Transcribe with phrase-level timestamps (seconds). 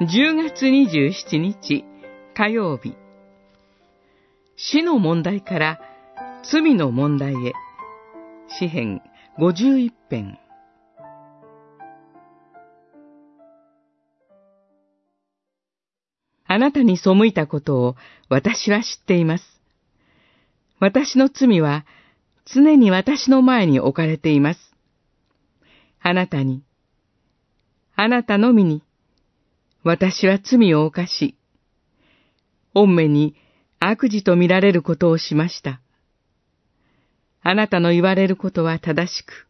[0.00, 1.84] 10月27日
[2.32, 2.94] 火曜日
[4.56, 5.80] 死の問題から
[6.48, 7.52] 罪の問題へ
[8.60, 9.02] 詩編
[9.40, 10.38] 51編
[16.46, 17.96] あなたに背いたことを
[18.28, 19.44] 私は知っています。
[20.78, 21.84] 私の罪は
[22.46, 24.60] 常に私の前に置かれています。
[26.00, 26.62] あなたに、
[27.96, 28.82] あなたのみに、
[29.84, 31.36] 私は罪を犯し、
[32.74, 33.34] 御目に
[33.80, 35.80] 悪事と見られることをしました。
[37.42, 39.46] あなたの言われることは正しく、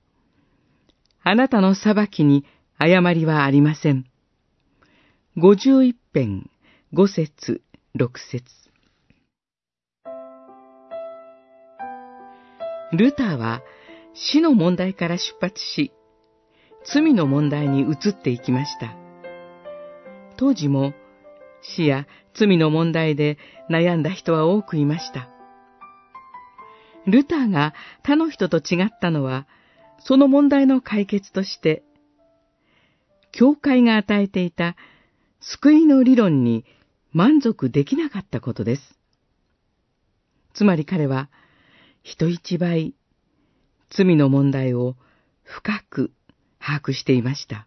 [1.22, 2.44] あなたの裁きに
[2.78, 4.04] 誤りはありません。
[5.36, 6.50] 五十一編、
[6.92, 7.62] 五節、
[7.94, 8.44] 六節。
[12.92, 13.62] ルターは
[14.14, 15.92] 死の問題から出発し、
[16.84, 19.07] 罪の問題に移っていきました。
[20.38, 20.94] 当時も
[21.62, 25.28] 死や罪の問題で悩んだ人は多くいました。
[27.06, 29.48] ルターが他の人と違ったのは、
[29.98, 31.82] その問題の解決として、
[33.32, 34.76] 教会が与えていた
[35.40, 36.64] 救いの理論に
[37.12, 38.82] 満足できなかったことです。
[40.54, 41.30] つまり彼は、
[42.04, 42.94] 人一倍、
[43.90, 44.94] 罪の問題を
[45.42, 46.12] 深く
[46.60, 47.66] 把握していました。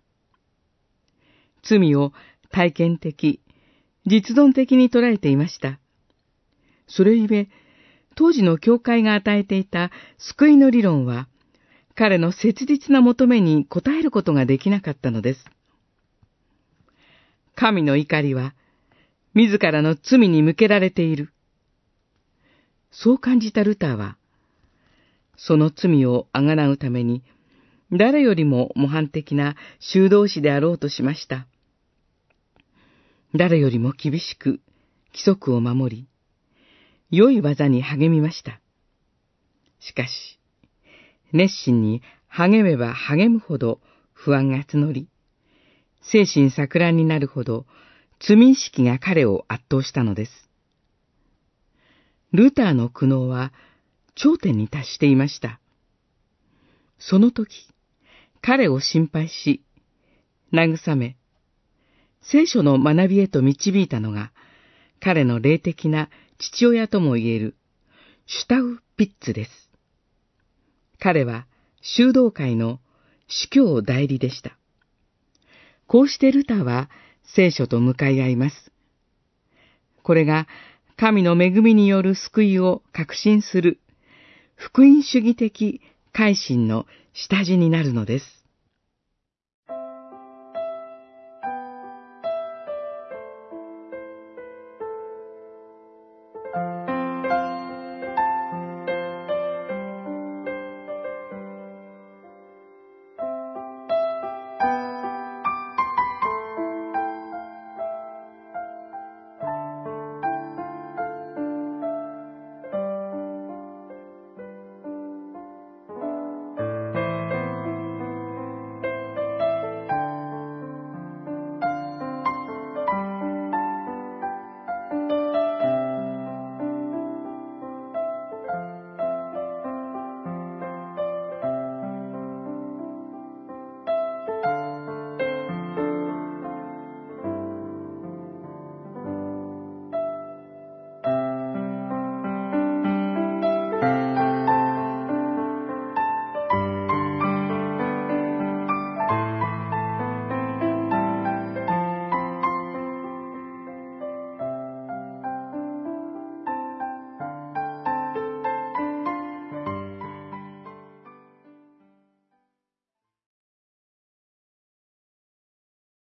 [1.63, 2.13] 罪を
[2.51, 3.41] 体験的、
[4.05, 5.79] 実存的に捉えていました。
[6.87, 7.47] それゆえ、
[8.15, 11.27] 当時の教会が与えていた救いの理論は、
[11.95, 15.45] 彼の切実な求めに応えることができなかったのです。
[17.55, 18.53] 神の怒りは、
[19.33, 21.31] 自らの罪に向けられている。
[22.91, 24.17] そう感じたルターは、
[25.37, 27.23] その罪をあがなうために、
[27.91, 31.47] 誰よりも模範的な修道士であろうとしました。
[33.33, 34.59] 誰よりも厳しく
[35.13, 36.07] 規則を守り、
[37.09, 38.59] 良い技に励みました。
[39.79, 40.39] しかし、
[41.31, 43.79] 熱心に励めば励むほど
[44.13, 45.07] 不安が募り、
[46.01, 47.65] 精神錯乱になるほど
[48.19, 50.49] 罪意識が彼を圧倒したのです。
[52.33, 53.51] ルーターの苦悩は
[54.15, 55.59] 頂点に達していました。
[56.99, 57.49] その時、
[58.41, 59.63] 彼を心配し、
[60.53, 61.17] 慰め、
[62.21, 64.31] 聖書の学びへと導いたのが、
[64.99, 67.55] 彼の霊的な父親とも言える、
[68.27, 69.51] シュタウ・ピッツです。
[70.99, 71.47] 彼は
[71.81, 72.79] 修道会の
[73.27, 74.57] 司教代理でした。
[75.87, 76.89] こうしてルターは
[77.23, 78.71] 聖書と向かい合います。
[80.03, 80.47] これが
[80.97, 83.79] 神の恵みによる救いを確信する
[84.55, 85.81] 福音主義的
[86.13, 88.40] 改心の下地になるのです。